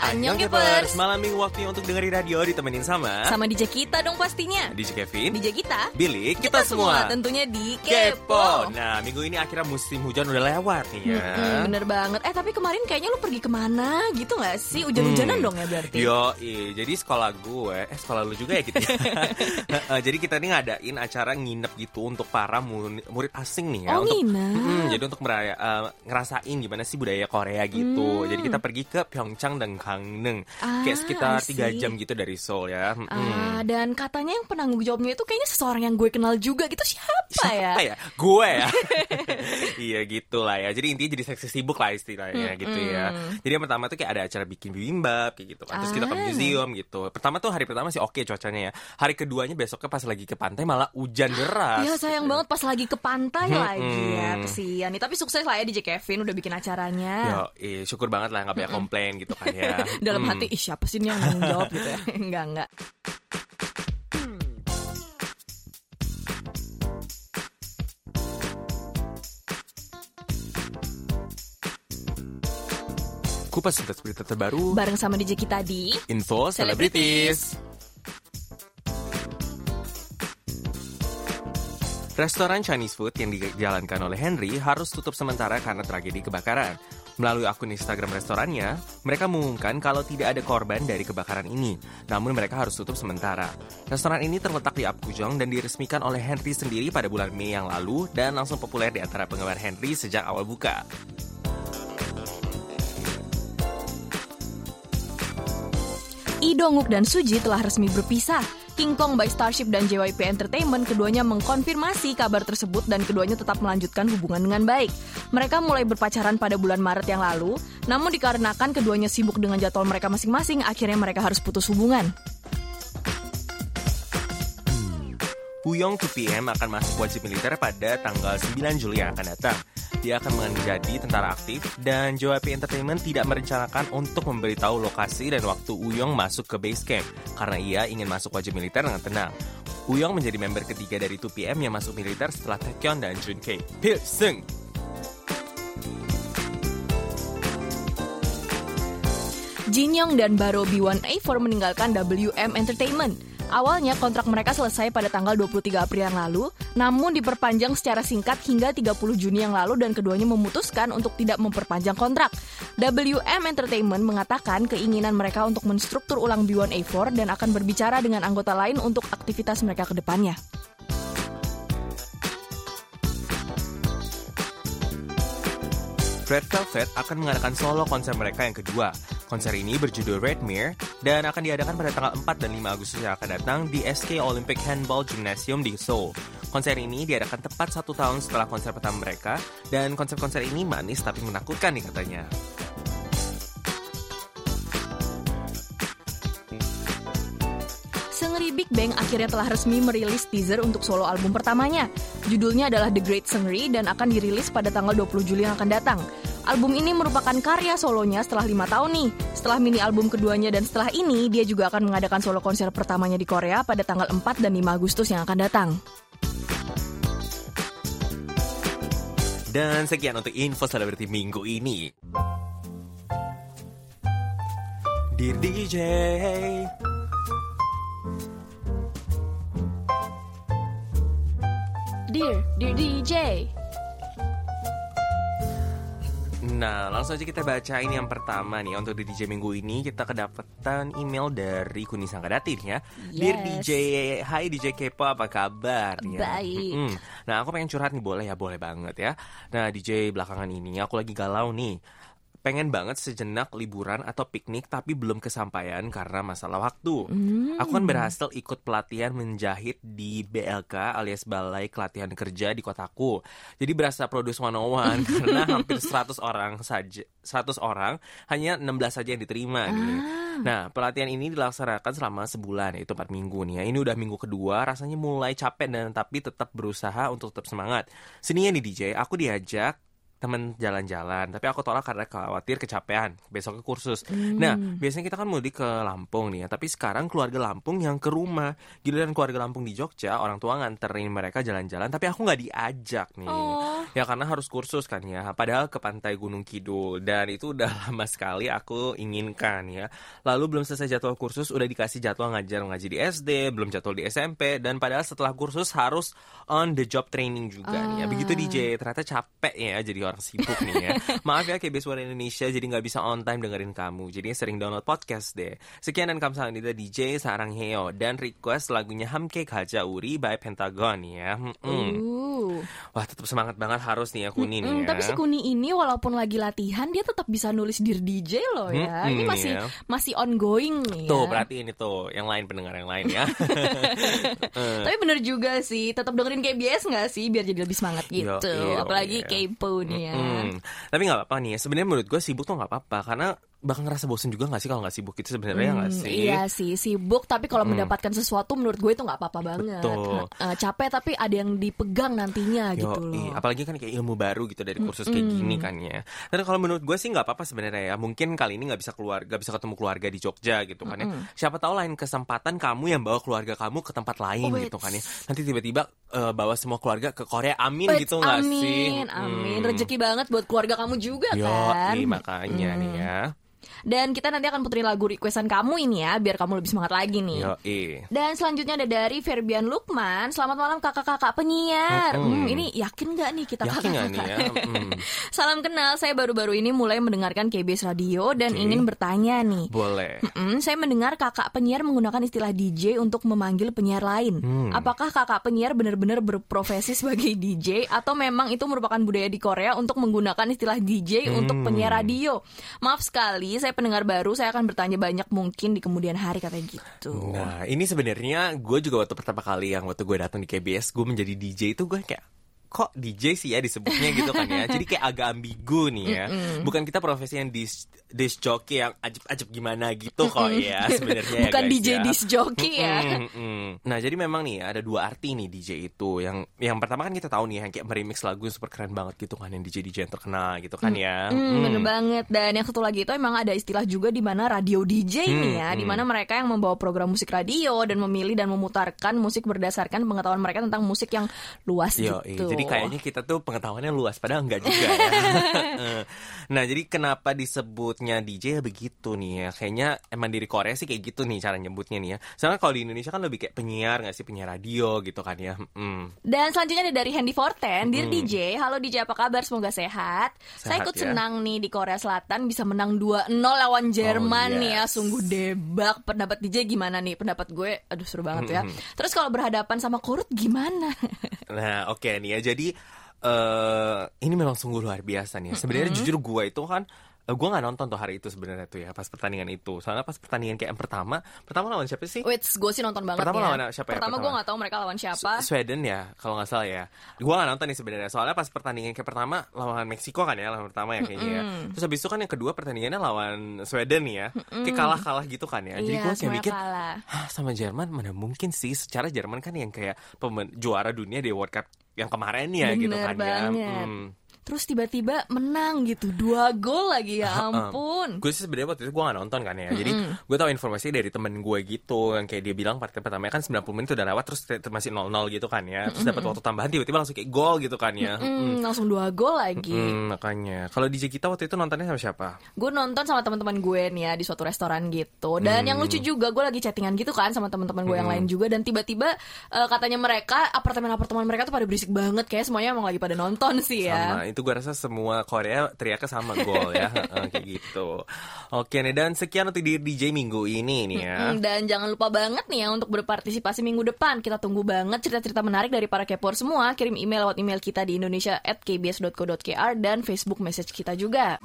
[0.00, 0.96] Annyeong Keepers.
[0.96, 4.72] Malam minggu waktunya untuk dengerin radio ditemenin sama Sama DJ kita dong pastinya.
[4.72, 5.92] DJ Kevin, DJ kita.
[5.92, 7.04] Billy, kita, semua.
[7.06, 8.70] tentunya di Kepo.
[8.70, 11.20] Nah, minggu ini akhirnya musim hujan udah lewat nih ya.
[11.30, 12.20] Hmm, bener banget.
[12.22, 14.82] Eh tapi kemarin kayaknya lu pergi ke mana gitu gak sih?
[14.82, 15.44] Hujan-hujanan Hmm.
[15.44, 15.96] dong ya berarti.
[15.96, 16.22] Yo,
[16.72, 18.80] jadi sekolah gue, eh sekolah lu juga ya gitu.
[18.80, 18.96] ya?
[20.06, 23.90] Jadi kita nih ngadain acara nginep gitu untuk para mu- murid asing nih ya.
[23.92, 24.54] Oh, untuk, nginep.
[24.56, 28.24] Mm, jadi untuk meraya, eh, ngerasain gimana sih budaya Korea gitu.
[28.24, 28.28] Hmm.
[28.28, 32.70] Jadi kita pergi ke Pyeongchang dan Gangneung, Ah, kayak sekitar tiga jam gitu dari Seoul
[32.70, 32.94] ya.
[32.94, 33.10] Mm-mm.
[33.10, 37.50] Ah, dan katanya yang penanggung jawabnya itu kayaknya seseorang yang gue kenal juga gitu siapa,
[37.50, 37.74] ya?
[37.74, 37.94] Siapa ya?
[38.14, 38.68] Gue ya.
[39.86, 40.70] iya gitu lah ya.
[40.70, 43.04] Jadi intinya jadi seksi sibuk lah istilahnya Hmm, gitu ya.
[43.40, 45.80] Jadi yang pertama tuh kayak ada acara bikin bibimbap kayak gitu kan.
[45.80, 46.22] Terus kita ke Ah.
[46.22, 47.00] museum gitu.
[47.10, 48.72] Pertama tuh hari pertama sih oke cuacanya ya.
[48.96, 51.82] Hari keduanya besoknya pas lagi ke pantai malah hujan deras.
[51.82, 54.42] Ya sayang banget pas lagi ke pantai Hmm, lagi ya hmm.
[54.44, 55.00] kesian nih.
[55.00, 57.14] Tapi sukses lah ya DJ Kevin udah bikin acaranya.
[57.26, 59.76] Yo, eh, syukur banget lah nggak banyak komplain gitu kan ya.
[60.06, 60.30] Dalam Hmm.
[60.30, 61.98] hati, ih siapa sih ini yang nanggung jawab gitu ya?
[62.20, 62.68] enggak, enggak.
[73.50, 74.78] Kupas tuntas berita terbaru.
[74.78, 77.58] Bareng sama DJ kita di Info Celebrities.
[82.20, 86.76] Restoran Chinese food yang dijalankan oleh Henry harus tutup sementara karena tragedi kebakaran.
[87.16, 88.76] Melalui akun Instagram restorannya,
[89.08, 91.80] mereka mengumumkan kalau tidak ada korban dari kebakaran ini,
[92.12, 93.48] namun mereka harus tutup sementara.
[93.88, 98.04] Restoran ini terletak di Apgujeong dan diresmikan oleh Henry sendiri pada bulan Mei yang lalu
[98.12, 100.84] dan langsung populer di antara penggemar Henry sejak awal buka.
[106.50, 108.42] Lee Dong-wook dan Suji telah resmi berpisah.
[108.74, 114.10] King Kong by Starship dan JYP Entertainment keduanya mengkonfirmasi kabar tersebut dan keduanya tetap melanjutkan
[114.10, 114.90] hubungan dengan baik.
[115.30, 117.54] Mereka mulai berpacaran pada bulan Maret yang lalu,
[117.86, 122.10] namun dikarenakan keduanya sibuk dengan jadwal mereka masing-masing, akhirnya mereka harus putus hubungan.
[125.62, 129.54] Huyong 2PM akan masuk wajib militer pada tanggal 9 Juli yang akan datang.
[130.00, 135.76] Dia akan menjadi tentara aktif dan JYP Entertainment tidak merencanakan untuk memberitahu lokasi dan waktu
[135.76, 137.04] Uyong masuk ke base camp
[137.36, 139.32] karena ia ingin masuk wajib militer dengan tenang.
[139.92, 143.60] Uyong menjadi member ketiga dari 2PM yang masuk militer setelah Taekyon dan Junkei.
[143.80, 144.40] Pilsung!
[149.70, 153.29] Jin Young dan Baro B1A4 meninggalkan WM Entertainment.
[153.50, 158.70] Awalnya kontrak mereka selesai pada tanggal 23 April yang lalu, namun diperpanjang secara singkat hingga
[158.70, 162.30] 30 Juni yang lalu dan keduanya memutuskan untuk tidak memperpanjang kontrak.
[162.78, 168.78] WM Entertainment mengatakan keinginan mereka untuk menstruktur ulang B1A4 dan akan berbicara dengan anggota lain
[168.78, 170.38] untuk aktivitas mereka ke depannya.
[176.30, 178.94] Red Velvet akan mengadakan solo konser mereka yang kedua.
[179.30, 180.74] Konser ini berjudul Red Mirror
[181.06, 184.58] dan akan diadakan pada tanggal 4 dan 5 Agustus yang akan datang di SK Olympic
[184.66, 186.10] Handball Gymnasium di Seoul.
[186.50, 189.38] Konser ini diadakan tepat satu tahun setelah konser pertama mereka
[189.70, 192.26] dan konser-konser ini manis tapi menakutkan nih katanya.
[198.60, 201.88] Big Bang akhirnya telah resmi merilis teaser untuk solo album pertamanya.
[202.28, 205.96] Judulnya adalah The Great Seungri dan akan dirilis pada tanggal 20 Juli yang akan datang.
[206.48, 209.08] Album ini merupakan karya solonya setelah lima tahun nih.
[209.36, 213.28] Setelah mini album keduanya dan setelah ini, dia juga akan mengadakan solo konser pertamanya di
[213.28, 215.68] Korea pada tanggal 4 dan 5 Agustus yang akan datang.
[219.50, 221.90] Dan sekian untuk info selebriti minggu ini.
[225.20, 225.76] Dear DJ,
[232.10, 233.14] Dear, dear DJ.
[236.60, 240.92] Nah, langsung aja kita bacain yang pertama nih Untuk di DJ minggu ini kita kedapatan
[241.00, 242.78] email dari Kuni Sangkadati nih ya
[243.08, 243.44] Dear Yes.
[243.64, 243.70] DJ,
[244.20, 245.96] hai DJ Kepo apa kabar?
[246.04, 246.20] ya?
[246.20, 246.76] Baik.
[246.76, 246.92] Mm-mm.
[247.24, 249.12] Nah aku pengen curhat nih boleh ya, boleh banget ya
[249.56, 251.80] Nah DJ belakangan ini aku lagi galau nih
[252.40, 257.08] pengen banget sejenak liburan atau piknik tapi belum kesampaian karena masalah waktu.
[257.08, 257.60] Hmm.
[257.60, 263.20] Aku kan berhasil ikut pelatihan menjahit di BLK alias Balai Kelatihan Kerja di kotaku.
[263.60, 268.00] Jadi berasa produce 101 karena hampir 100 orang saja 100 orang
[268.32, 269.98] hanya 16 saja yang diterima nih.
[270.40, 273.62] Nah, pelatihan ini dilaksanakan selama sebulan yaitu 4 minggu nih ya.
[273.68, 277.92] Ini udah minggu kedua, rasanya mulai capek dan tapi tetap berusaha untuk tetap semangat.
[278.24, 279.76] Sini ya nih DJ, aku diajak
[280.20, 284.04] temen jalan-jalan, tapi aku tolak karena khawatir kecapean besok ke kursus.
[284.12, 288.12] Nah, biasanya kita kan mudik ke Lampung nih ya, tapi sekarang keluarga Lampung yang ke
[288.12, 288.52] rumah,
[288.84, 293.32] giliran keluarga Lampung di Jogja, orang tua nganterin mereka jalan-jalan, tapi aku nggak diajak nih.
[293.32, 293.80] Oh.
[293.96, 298.04] Ya karena harus kursus kan ya, padahal ke pantai Gunung Kidul dan itu udah lama
[298.04, 299.88] sekali aku inginkan ya.
[300.28, 304.04] Lalu belum selesai jadwal kursus udah dikasih jadwal ngajar ngaji di SD, belum jadwal di
[304.04, 306.12] SMP dan padahal setelah kursus harus
[306.44, 308.06] on the job training juga nih ya.
[308.06, 310.90] Begitu DJ ternyata capek ya jadi orang sibuk nih ya.
[311.28, 314.10] Maaf ya KBS One Indonesia jadi nggak bisa on time dengerin kamu.
[314.10, 315.54] Jadi sering download podcast deh.
[315.78, 321.38] Sekian dan kamsahamnida DJ Sarang Heo dan request lagunya Hamke Kaja Uri by Pentagon ya.
[321.38, 321.94] Mm-mm.
[322.60, 322.92] Uh.
[322.92, 324.86] Wah tetap semangat banget harus nih ya Kuni nih Mm, ya.
[324.86, 329.04] tapi si Kuni ini walaupun lagi latihan dia tetap bisa nulis Dear DJ loh ya.
[329.04, 329.64] Mm-mm, ini masih ya.
[329.86, 331.28] masih ongoing nih Tuh ya.
[331.28, 333.24] berarti ini tuh yang lain pendengar yang lain ya.
[334.50, 338.28] Eh, Tapi bener juga sih, tetap dengerin KBS nggak sih biar jadi lebih semangat gitu.
[338.42, 339.28] Yo, yo, Apalagi iya.
[339.28, 340.14] kepo nih ya.
[340.14, 340.50] Mm.
[340.88, 341.58] Tapi nggak apa-apa nih ya.
[341.58, 343.28] Sebenarnya menurut gue sibuk tuh nggak apa-apa karena
[343.60, 346.24] bakal ngerasa bosen juga nggak sih kalau nggak sibuk itu sebenarnya Hmm, sih?
[346.24, 349.84] Iya sih sibuk tapi kalau mendapatkan sesuatu menurut gue itu nggak apa-apa banget.
[349.84, 350.24] Betul.
[350.32, 353.32] Eh, capek tapi ada yang dipegang nantinya Yo, gitu loh.
[353.32, 356.02] apalagi kan kayak ilmu baru gitu dari kursus kayak gini kan ya.
[356.28, 357.94] Dan kalau menurut gue sih nggak apa-apa sebenarnya ya.
[357.96, 361.06] Mungkin kali ini nggak bisa keluar, nggak bisa ketemu keluarga di Jogja gitu kan ya.
[361.34, 364.90] Siapa tahu lain kesempatan kamu yang bawa keluarga kamu ke tempat lain Oh, gitu kan
[364.90, 365.02] ya.
[365.30, 365.82] Nanti tiba-tiba
[366.12, 367.54] eh, bawa semua keluarga ke Korea.
[367.56, 368.90] Amin gitu nggak sih?
[368.90, 369.58] amin, amin.
[369.62, 369.66] Hmm.
[369.70, 371.94] Rezeki banget buat keluarga kamu juga Yo, kan.
[372.04, 373.18] makanya nih ya.
[373.82, 377.18] Dan kita nanti akan puterin lagu requestan kamu ini ya, biar kamu lebih semangat lagi
[377.20, 377.40] nih.
[377.40, 377.52] Yo,
[378.06, 380.30] Dan selanjutnya ada dari Ferbian Lukman.
[380.30, 382.14] Selamat malam kakak-kakak penyiar.
[382.14, 382.28] Mm-mm.
[382.30, 384.54] Hmm, ini yakin nggak nih kita Yakin nggak nih kakak-kakak?
[384.54, 384.66] ya?
[384.66, 384.90] Mm.
[385.36, 389.66] Salam kenal, saya baru-baru ini mulai mendengarkan KBS Radio dan ingin bertanya nih.
[389.68, 390.20] Boleh.
[390.34, 394.40] Mm, saya mendengar kakak penyiar menggunakan istilah DJ untuk memanggil penyiar lain.
[394.40, 394.70] Hmm.
[394.70, 399.96] Apakah kakak penyiar benar-benar berprofesi sebagai DJ atau memang itu merupakan budaya di Korea untuk
[399.96, 401.66] menggunakan istilah DJ untuk Hmm.
[401.66, 402.40] penyiar radio?
[402.80, 407.34] Maaf sekali, saya pendengar baru, saya akan bertanya banyak mungkin di kemudian hari katanya gitu.
[407.34, 411.04] Nah, ini sebenarnya gue juga waktu pertama kali yang waktu gue datang di KBS, gue
[411.04, 412.39] menjadi DJ itu gue kayak
[412.70, 414.70] kok DJ sih ya disebutnya gitu kan ya.
[414.70, 416.24] Jadi kayak agak ambigu nih ya.
[416.62, 421.46] Bukan kita profesi yang dis disc jockey yang ajib-ajib gimana gitu kok ya sebenarnya ya
[421.50, 421.98] Bukan guys DJ ya.
[422.06, 422.98] disc jockey ya.
[423.02, 423.66] Mm, mm.
[423.86, 427.26] Nah jadi memang nih ada dua arti nih DJ itu yang yang pertama kan kita
[427.26, 430.06] tahu nih yang kayak meremix lagu yang super keren banget gitu kan yang DJ DJ
[430.06, 431.30] yang terkenal gitu kan ya.
[431.30, 432.24] Hmm, bener banget.
[432.30, 435.68] Dan yang satu lagi itu emang ada istilah juga di mana radio DJ nih ya,
[435.74, 440.38] di mana mereka yang membawa program musik radio dan memilih dan memutarkan musik berdasarkan pengetahuan
[440.38, 441.26] mereka tentang musik yang
[441.66, 442.46] luas Yo, gitu.
[442.50, 444.90] jadi kayaknya kita tuh pengetahuannya luas padahal enggak juga ya.
[446.54, 449.48] nah, jadi kenapa disebutnya DJ ya begitu nih ya?
[449.54, 452.18] Kayaknya emang dari Korea sih kayak gitu nih cara nyebutnya nih ya.
[452.36, 455.54] Soalnya kalau di Indonesia kan lebih kayak penyiar nggak sih penyiar radio gitu kan ya.
[455.78, 456.20] Mm.
[456.20, 459.46] Dan selanjutnya ada dari Handy Forten, Dear DJ, halo DJ apa kabar?
[459.46, 460.34] Semoga sehat.
[460.58, 461.00] Saya Sehat, ikut ya.
[461.08, 464.96] senang nih di Korea Selatan bisa menang 2-0 lawan Jerman Oh, nih ya, yes.
[464.96, 466.02] sungguh debak.
[466.02, 467.14] Pendapat DJ gimana nih?
[467.14, 468.62] Pendapat gue, aduh seru banget ya.
[468.96, 470.90] Terus kalau berhadapan sama Korut gimana?
[471.50, 472.49] Nah, oke nih ya.
[472.50, 472.66] Jadi
[473.20, 475.52] eh ini memang sungguh luar biasa nih.
[475.52, 475.56] ya.
[475.56, 476.82] Sebenarnya jujur gue itu kan
[477.20, 479.76] eh, gue nggak nonton tuh hari itu sebenarnya tuh ya pas pertandingan itu.
[479.78, 482.24] Soalnya pas pertandingan kayak yang pertama, pertama lawan siapa sih?
[482.24, 483.44] Wait, gue sih nonton banget Pertama ya.
[483.44, 483.94] lawan siapa ya?
[483.94, 484.34] Pertama gue Pertama.
[484.34, 485.32] nggak tahu mereka lawan siapa.
[485.44, 486.84] Sweden ya kalau nggak salah ya
[487.20, 490.64] gue nggak nonton nih sebenarnya soalnya pas pertandingan kayak pertama lawan Meksiko kan ya lawan
[490.66, 494.74] pertama ya kayaknya ya terus habis itu kan yang kedua pertandingannya lawan Sweden ya kayak
[494.74, 496.52] kalah kalah gitu kan ya jadi Iya, gue kayak semuanya mikir.
[497.04, 501.28] Hah, sama Jerman mana mungkin sih secara Jerman kan yang kayak pemen- juara dunia di
[501.28, 501.68] World Cup
[502.00, 503.68] yang kemarin ya gitu kan ya banget.
[503.68, 504.04] Hmm.
[504.50, 506.10] Terus tiba-tiba menang gitu.
[506.10, 508.18] Dua gol lagi ya ampun.
[508.18, 509.70] Gue sih sebenarnya waktu itu gue gak nonton kan ya.
[509.70, 509.90] Jadi
[510.26, 513.62] gue tahu informasi dari temen gue gitu Yang kayak dia bilang partai pertamanya kan 90
[513.70, 515.86] menit udah lewat Terus te- masih 0-0 gitu kan ya.
[515.86, 518.18] Terus dapat waktu tambahan tiba-tiba langsung kayak gol gitu kan ya.
[518.18, 519.70] Hmm, Langsung dua gol lagi.
[519.70, 520.66] Hmm, makanya.
[520.68, 522.28] Kalau DJ kita waktu itu nontonnya sama siapa?
[522.58, 525.38] Gue nonton sama teman-teman gue nih ya di suatu restoran gitu.
[525.38, 528.50] Dan yang lucu juga gue lagi chattingan gitu kan sama teman-teman gue yang lain juga.
[528.50, 529.14] Dan tiba-tiba
[529.50, 532.26] eh, katanya mereka apartemen-apartemen mereka tuh pada berisik banget.
[532.26, 534.26] Kayak semuanya emang lagi pada nonton sih Sama.
[534.26, 534.32] ya.
[534.40, 536.88] Itu gue rasa semua Korea teriaknya sama gol ya.
[537.28, 538.08] Kayak gitu.
[538.56, 541.16] Oke nih dan sekian untuk di DJ minggu ini nih ya.
[541.28, 544.24] Hmm, Dan jangan lupa banget nih ya untuk berpartisipasi minggu depan.
[544.24, 546.72] Kita tunggu banget cerita-cerita menarik dari para kepor semua.
[546.72, 551.36] Kirim email lewat email kita di indonesia@kbs.co.kr dan Facebook message kita juga.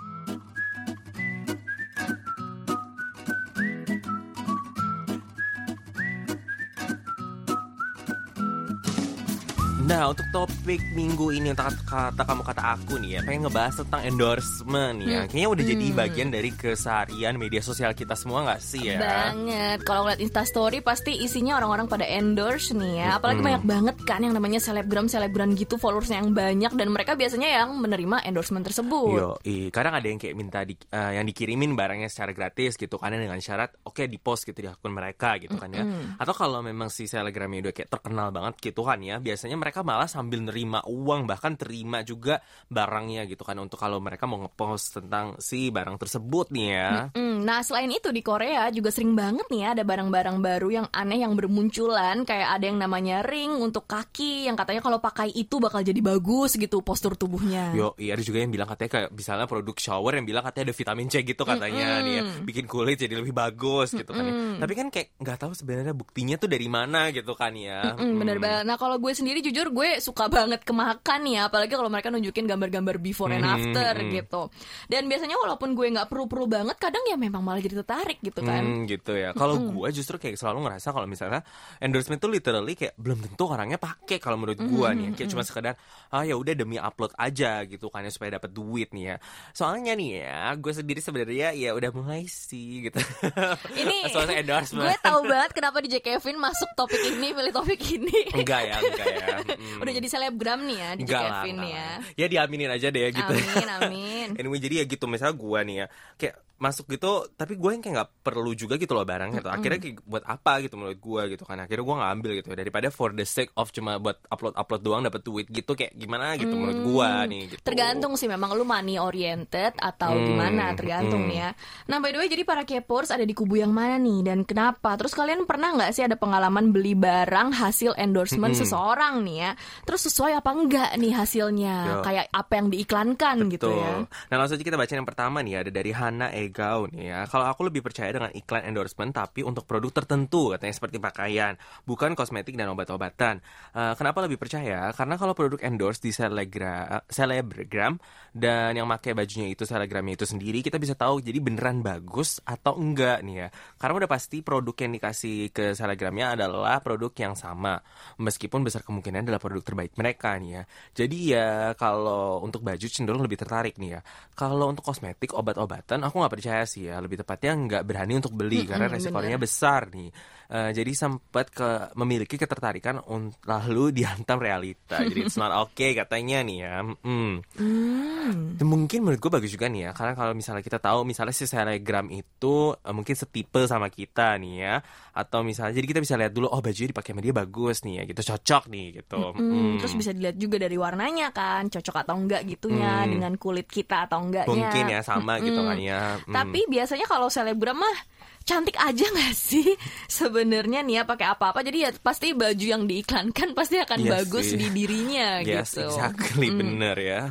[9.86, 13.86] Nah, untuk topik minggu ini untuk kata, kata kamu kata aku nih ya, pengen ngebahas
[13.86, 15.22] tentang endorsement ya.
[15.22, 15.30] Hmm.
[15.30, 16.00] Kayaknya udah jadi Hmm.
[16.02, 18.98] bagian dari keseharian media sosial kita semua nggak sih ya?
[18.98, 19.86] Banget.
[19.86, 23.22] Kalau ngeliat Instastory pasti isinya orang-orang pada endorse nih ya.
[23.22, 23.50] Apalagi Mm-mm.
[23.54, 27.78] banyak banget kan yang namanya selebgram selebgram gitu followersnya yang banyak dan mereka biasanya yang
[27.78, 29.14] menerima endorsement tersebut.
[29.14, 32.98] Yo, i, kadang ada yang kayak minta di, eh, yang dikirimin barangnya secara gratis gitu
[32.98, 35.86] kan dengan syarat oke di post gitu di akun mereka gitu kan ya.
[35.86, 36.18] Mm-mm.
[36.18, 40.08] Atau kalau memang si selebgramnya udah kayak terkenal banget gitu kan ya, biasanya mereka malah
[40.08, 42.40] sambil nerima uang bahkan terima juga
[42.70, 46.92] barangnya gitu kan untuk kalau mereka mau ngepost tentang si barang tersebut nih ya.
[47.18, 50.88] Mm, nah selain itu di Korea juga sering banget nih ya ada barang-barang baru yang
[50.94, 55.58] aneh yang bermunculan kayak ada yang namanya ring untuk kaki yang katanya kalau pakai itu
[55.58, 57.74] bakal jadi bagus gitu postur tubuhnya.
[57.74, 60.76] Yo, iya ada juga yang bilang katanya kayak misalnya produk shower yang bilang katanya ada
[60.76, 62.06] vitamin C gitu katanya Mm-mm.
[62.06, 64.34] nih ya, bikin kulit jadi lebih bagus gitu kan ya.
[64.34, 64.60] Mm-mm.
[64.60, 67.96] Tapi kan kayak nggak tahu sebenarnya buktinya tuh dari mana gitu kan ya.
[67.96, 68.64] Mm, bener banget.
[68.68, 72.98] Nah kalau gue sendiri jujur gue suka banget kemakan ya, apalagi kalau mereka nunjukin gambar-gambar
[72.98, 74.12] before and Hmm, after hmm.
[74.12, 74.42] gitu.
[74.86, 78.62] Dan biasanya walaupun gue nggak perlu-perlu banget, kadang ya memang malah jadi tertarik gitu kan.
[78.62, 79.32] Hmm, gitu ya.
[79.32, 81.42] Kalau gue justru kayak selalu ngerasa kalau misalnya
[81.78, 85.10] endorsement tuh literally kayak belum tentu orangnya pakai kalau menurut gue nih.
[85.14, 85.74] Kayak cuma sekedar
[86.10, 89.18] ah ya udah demi upload aja gitu kan ya supaya dapat duit nih ya.
[89.52, 93.00] Soalnya nih ya, gue sendiri sebenarnya ya udah mulai sih gitu.
[93.82, 94.86] Ini Soalnya endorsement.
[94.86, 98.32] gue tahu banget kenapa DJ Kevin masuk topik ini, pilih topik ini.
[98.34, 99.28] enggak ya, enggak ya.
[99.56, 99.82] Mm.
[99.82, 101.88] Udah jadi selebgram nih ya DJ lah, Kevin ya.
[102.16, 103.34] Ya diaminin aja deh gitu.
[103.34, 104.28] Amin, amin.
[104.40, 105.86] Anyway jadi ya gitu misalnya gue nih ya
[106.20, 109.80] kayak masuk gitu tapi gue yang kayak nggak perlu juga gitu loh barang gitu akhirnya
[109.80, 113.12] kayak buat apa gitu menurut gue gitu kan akhirnya gue nggak ambil gitu daripada for
[113.12, 116.80] the sake of cuma buat upload upload doang dapat duit gitu kayak gimana gitu menurut
[116.80, 117.68] gue nih gitu Hmm.
[117.68, 121.30] Tergantung sih memang lu money oriented atau Hmm, gimana tergantung hmm.
[121.30, 121.50] nih ya.
[121.90, 124.96] Nah by the way jadi para Kpopers ada di kubu yang mana nih dan kenapa?
[124.96, 128.62] Terus kalian pernah nggak sih ada pengalaman beli barang hasil endorsement Hmm.
[128.64, 129.52] seseorang nih ya?
[129.84, 131.76] Terus sesuai apa enggak nih hasilnya?
[131.84, 131.96] Yo.
[132.06, 133.82] Kayak apa yang diiklankan gitu Betul.
[133.82, 133.92] ya?
[134.32, 137.20] Nah langsung aja kita baca yang pertama nih ada dari Hana Egao nih ya.
[137.26, 142.14] Kalau aku lebih percaya dengan iklan endorsement tapi untuk produk tertentu katanya seperti pakaian, bukan
[142.14, 143.42] kosmetik dan obat-obatan.
[143.74, 144.94] Eh, kenapa lebih percaya?
[144.94, 147.98] Karena kalau produk endorse di selegra, selebgram
[148.36, 152.78] dan yang pakai bajunya itu selegramnya itu sendiri kita bisa tahu jadi beneran bagus atau
[152.78, 153.48] enggak nih ya.
[153.80, 157.80] Karena udah pasti produk yang dikasih ke selegramnya adalah produk yang sama
[158.20, 160.64] meskipun besar kemungkinan adalah produk terbaik mereka nih ya.
[160.94, 161.50] Jadi ya
[161.80, 164.02] kalau untuk baju cenderung lebih tertarik nih ya.
[164.36, 166.98] Kalau untuk kosmetik, obat-obatan, aku nggak percaya sih ya.
[166.98, 169.42] Lebih tepatnya nggak berani untuk beli Mm-mm, karena resikonya bener.
[169.42, 170.10] besar nih.
[170.46, 173.02] Eh, jadi sempat ke memiliki ketertarikan
[173.42, 175.02] lalu dihantam realita.
[175.02, 176.76] Jadi it's not okay katanya nih ya.
[177.02, 177.34] Mm.
[177.58, 178.54] Hmm.
[178.54, 181.46] Dan mungkin menurut gue bagus juga nih ya karena kalau misalnya kita tahu misalnya si
[181.46, 184.76] selegram itu eh, mungkin setipe sama kita nih ya
[185.14, 188.04] atau misalnya jadi kita bisa lihat dulu oh bajunya dipakai sama dia bagus nih ya
[188.06, 189.78] gitu cocok nih gitu Hmm, Mm.
[189.78, 193.12] Terus bisa dilihat juga dari warnanya kan, cocok atau enggak gitunya Hmm.
[193.12, 194.52] dengan kulit kita atau enggaknya.
[194.52, 195.68] mungkin ya sama gitu Mm-mm.
[195.68, 196.02] kan ya.
[196.28, 197.98] Tapi biasanya kalau selebgram mah
[198.42, 199.74] cantik aja nggak sih
[200.08, 204.54] sebenarnya nih ya pakai apa-apa jadi ya pasti baju yang diiklankan pasti akan Iya bagus
[204.54, 204.58] sih.
[204.58, 205.90] di dirinya yes gitu.
[205.90, 206.58] exactly Mm.
[206.62, 207.22] bener ya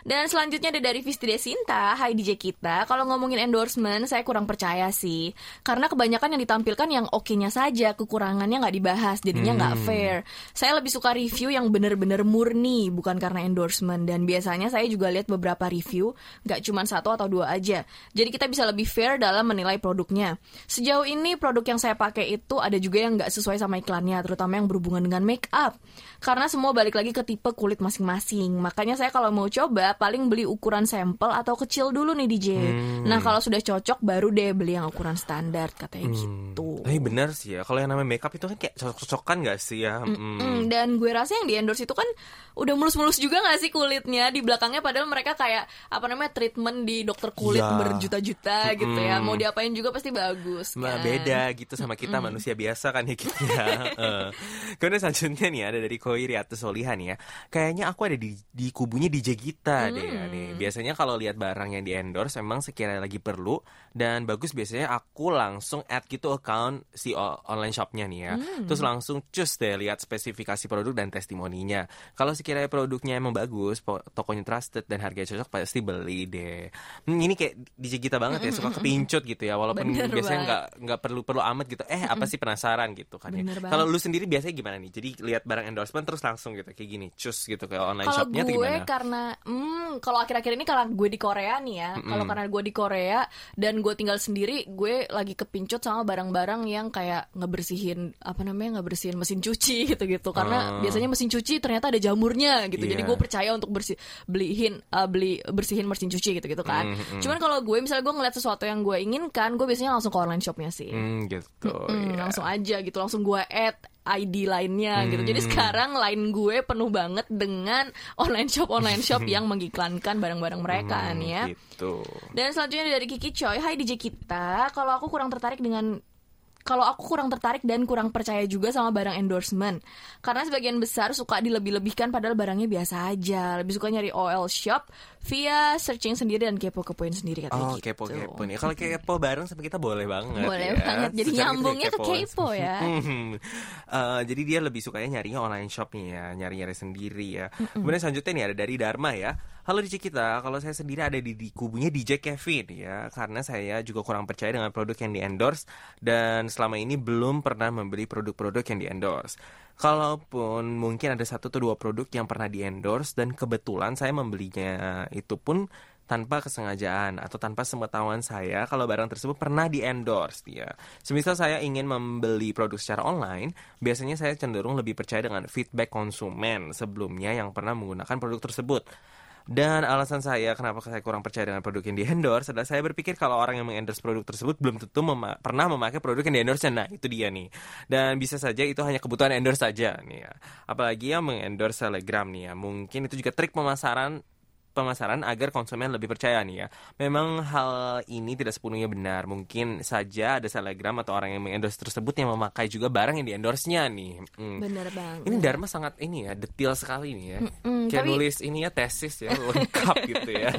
[0.00, 2.88] Dan selanjutnya ada dari Visti Desinta, Hai DJ kita.
[2.88, 5.36] Kalau ngomongin endorsement, saya kurang percaya sih.
[5.60, 9.84] Karena kebanyakan yang ditampilkan yang oke-nya saja, kekurangannya nggak dibahas, jadinya nggak Hmm.
[9.84, 10.16] fair.
[10.56, 14.08] Saya lebih suka review yang bener-bener murni, bukan karena endorsement.
[14.08, 16.16] Dan biasanya saya juga lihat beberapa review,
[16.48, 17.84] nggak cuma satu atau dua aja.
[18.16, 20.40] Jadi kita bisa lebih fair dalam menilai produknya.
[20.64, 24.56] Sejauh ini produk yang saya pakai itu ada juga yang nggak sesuai sama iklannya, terutama
[24.56, 25.76] yang berhubungan dengan make up.
[26.20, 28.56] Karena semua balik lagi ke tipe kulit masing-masing.
[28.60, 32.48] Makanya saya kalau mau coba paling beli ukuran sampel atau kecil dulu nih DJ.
[32.54, 33.02] Hmm.
[33.02, 36.16] Nah kalau sudah cocok baru deh beli yang ukuran standar katanya Hmm.
[36.52, 36.68] gitu.
[36.80, 40.00] Tapi bener sih ya kalau yang namanya makeup itu kan kayak cocok-cocokan gak sih ya
[40.00, 40.36] Mm.
[40.36, 42.06] Hmm, dan gue rasa yang di endorse itu kan
[42.54, 47.02] udah mulus-mulus juga gak sih kulitnya di belakangnya padahal mereka kayak apa namanya treatment di
[47.02, 47.76] dokter kulit Ya.
[47.76, 51.02] berjuta-juta gitu ya mau diapain juga pasti bagus Nah, kan?
[51.02, 53.64] beda gitu sama kita manusia biasa kan ya gitu ya.
[54.00, 54.28] Eh.
[54.76, 57.16] Kemudian selanjutnya nih ada dari Koi Riatu Solihan ya.
[57.46, 60.30] Kayaknya aku ada di di kubunya DJ kita deh ya, Hmm.
[60.30, 60.48] nih.
[60.54, 63.56] Biasanya kalau lihat barang yang di endorse emang sekiranya lagi perlu
[63.90, 68.34] dan bagus biasanya aku langsung add gitu account si online shopnya nih ya.
[68.36, 68.68] Hmm.
[68.68, 71.88] Terus langsung cus deh lihat spesifikasi produk dan testimoninya.
[72.12, 73.80] Kalau sekiranya produknya emang bagus,
[74.12, 76.68] tokonya trusted dan harganya cocok pasti beli deh.
[77.06, 80.64] Hmm, ini kayak DJ kita banget ya suka kepincut gitu ya walaupun Bener biasanya nggak
[80.82, 81.82] nggak perlu perlu amat gitu.
[81.86, 83.40] Eh apa sih penasaran gitu kan ya.
[83.62, 84.90] Kalau lu sendiri biasanya gimana nih?
[84.90, 88.42] Jadi lihat barang endorsement terus langsung gitu kayak gini, cus gitu kayak online Kalau shopnya
[88.42, 88.82] gue gimana?
[88.82, 92.62] karena hmm, Hmm, kalau akhir-akhir ini karena gue di Korea nih ya, kalau karena gue
[92.64, 93.20] di Korea
[93.54, 99.14] dan gue tinggal sendiri, gue lagi kepincut sama barang-barang yang kayak ngebersihin apa namanya ngebersihin
[99.14, 100.30] mesin cuci gitu-gitu.
[100.30, 100.82] Karena Oh.
[100.82, 102.82] biasanya mesin cuci ternyata ada jamurnya gitu.
[102.82, 103.08] Jadi Iya.
[103.08, 106.90] gue percaya untuk bersih beliin uh, beli bersihin mesin cuci gitu-gitu kan.
[106.90, 110.18] Mm, Cuman kalau gue misalnya gue ngeliat sesuatu yang gue inginkan, gue biasanya langsung ke
[110.18, 110.90] online shopnya sih.
[110.90, 111.70] Hmm, gitu.
[111.70, 112.26] Hmm, iya.
[112.26, 113.78] langsung aja gitu langsung gue add
[114.12, 115.48] ID lainnya gitu jadi Hmm.
[115.48, 117.86] sekarang line gue penuh banget dengan
[118.16, 121.94] online shop online shop yang mengiklankan barang-barang mereka Hmm, nih ya Gitu.
[122.30, 125.96] dan selanjutnya dari Kiki Choi Hai DJ kita kalau aku kurang tertarik dengan
[126.60, 129.80] kalau aku kurang tertarik dan kurang percaya juga sama barang endorsement
[130.20, 134.84] karena sebagian besar suka dilebih-lebihkan padahal barangnya biasa aja lebih suka nyari OL shop
[135.20, 137.92] via searching sendiri dan kepo-kepoin sendiri katanya Oh, gitu.
[137.92, 138.56] kepo-kepo nih.
[138.56, 140.80] Kalau kepo bareng sama kita boleh banget Boleh ya.
[140.80, 141.10] banget.
[141.12, 142.76] Jadi kita nyambungnya ke kepo ya.
[143.90, 147.46] Eh, jadi dia lebih sukanya nyarinya online shop nih ya, nyari-nyari sendiri ya.
[147.74, 149.34] Kemudian selanjutnya nih ada dari Dharma ya.
[149.60, 153.84] Halo DJ kita, kalau saya sendiri ada di, di kubunya DJ Kevin ya, karena saya
[153.84, 155.68] juga kurang percaya dengan produk yang di endorse
[156.00, 159.36] dan selama ini belum pernah membeli produk-produk yang di endorse.
[159.76, 165.04] Kalaupun mungkin ada satu atau dua produk yang pernah di endorse dan kebetulan saya membelinya
[165.12, 165.68] itu pun
[166.08, 170.72] tanpa kesengajaan atau tanpa sepengetahuan saya kalau barang tersebut pernah di endorse ya.
[171.04, 176.72] Semisal saya ingin membeli produk secara online, biasanya saya cenderung lebih percaya dengan feedback konsumen
[176.72, 178.88] sebelumnya yang pernah menggunakan produk tersebut.
[179.50, 183.18] Dan alasan saya kenapa saya kurang percaya dengan produk yang di endorse adalah saya berpikir
[183.18, 186.70] kalau orang yang mengendorse produk tersebut belum tentu mema- pernah memakai produk yang di endorse
[186.70, 187.50] Nah, itu dia nih.
[187.90, 190.32] Dan bisa saja itu hanya kebutuhan endorse saja nih ya.
[190.70, 192.52] Apalagi yang mengendorse Telegram nih ya.
[192.54, 194.22] Mungkin itu juga trik pemasaran
[194.80, 196.66] pemasaran agar konsumen lebih percaya nih ya.
[196.96, 197.70] Memang hal
[198.06, 199.24] ini tidak sepenuhnya benar.
[199.24, 203.34] Mungkin saja ada Telegram atau orang yang mengendorse tersebut yang memakai juga barang yang di
[203.34, 204.12] endorse-nya nih.
[204.34, 204.58] Hmm.
[204.60, 207.38] bener banget Ini Dharma sangat ini ya, detail sekali nih ya.
[207.40, 210.50] Mm-mm, Kayak tapi- nulis ini ya tesis ya, lengkap gitu ya.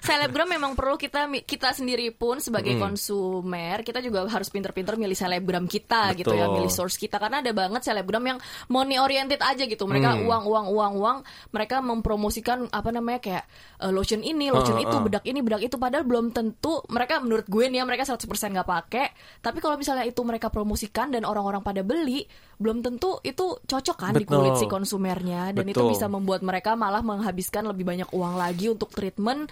[0.00, 2.88] selebgram memang perlu kita kita sendiri pun sebagai Hmm.
[2.88, 6.54] konsumer kita juga harus pinter-pinter milih selebgram kita gitu ya Betul.
[6.56, 10.26] milih source kita karena ada banget selebgram yang money oriented aja gitu mereka Hmm.
[10.26, 11.18] uang uang uang uang
[11.50, 13.44] mereka mempromosikan apa namanya kayak
[13.78, 15.02] eh, lotion ini lotion Uh, itu uh.
[15.02, 15.76] bedak ini bedak itu.
[15.76, 19.06] Padahal belum tentu mereka menurut gue nih ya mereka 100% nggak pakai.
[19.44, 22.24] Tapi kalau misalnya itu mereka promosikan dan orang-orang pada beli
[22.56, 25.54] belum tentu itu cocok kan di kulit si konsumernya.
[25.54, 25.92] Dan itu Betul.
[25.94, 29.50] bisa membuat mereka malah menghabiskan lebih banyak uang lagi untuk treatment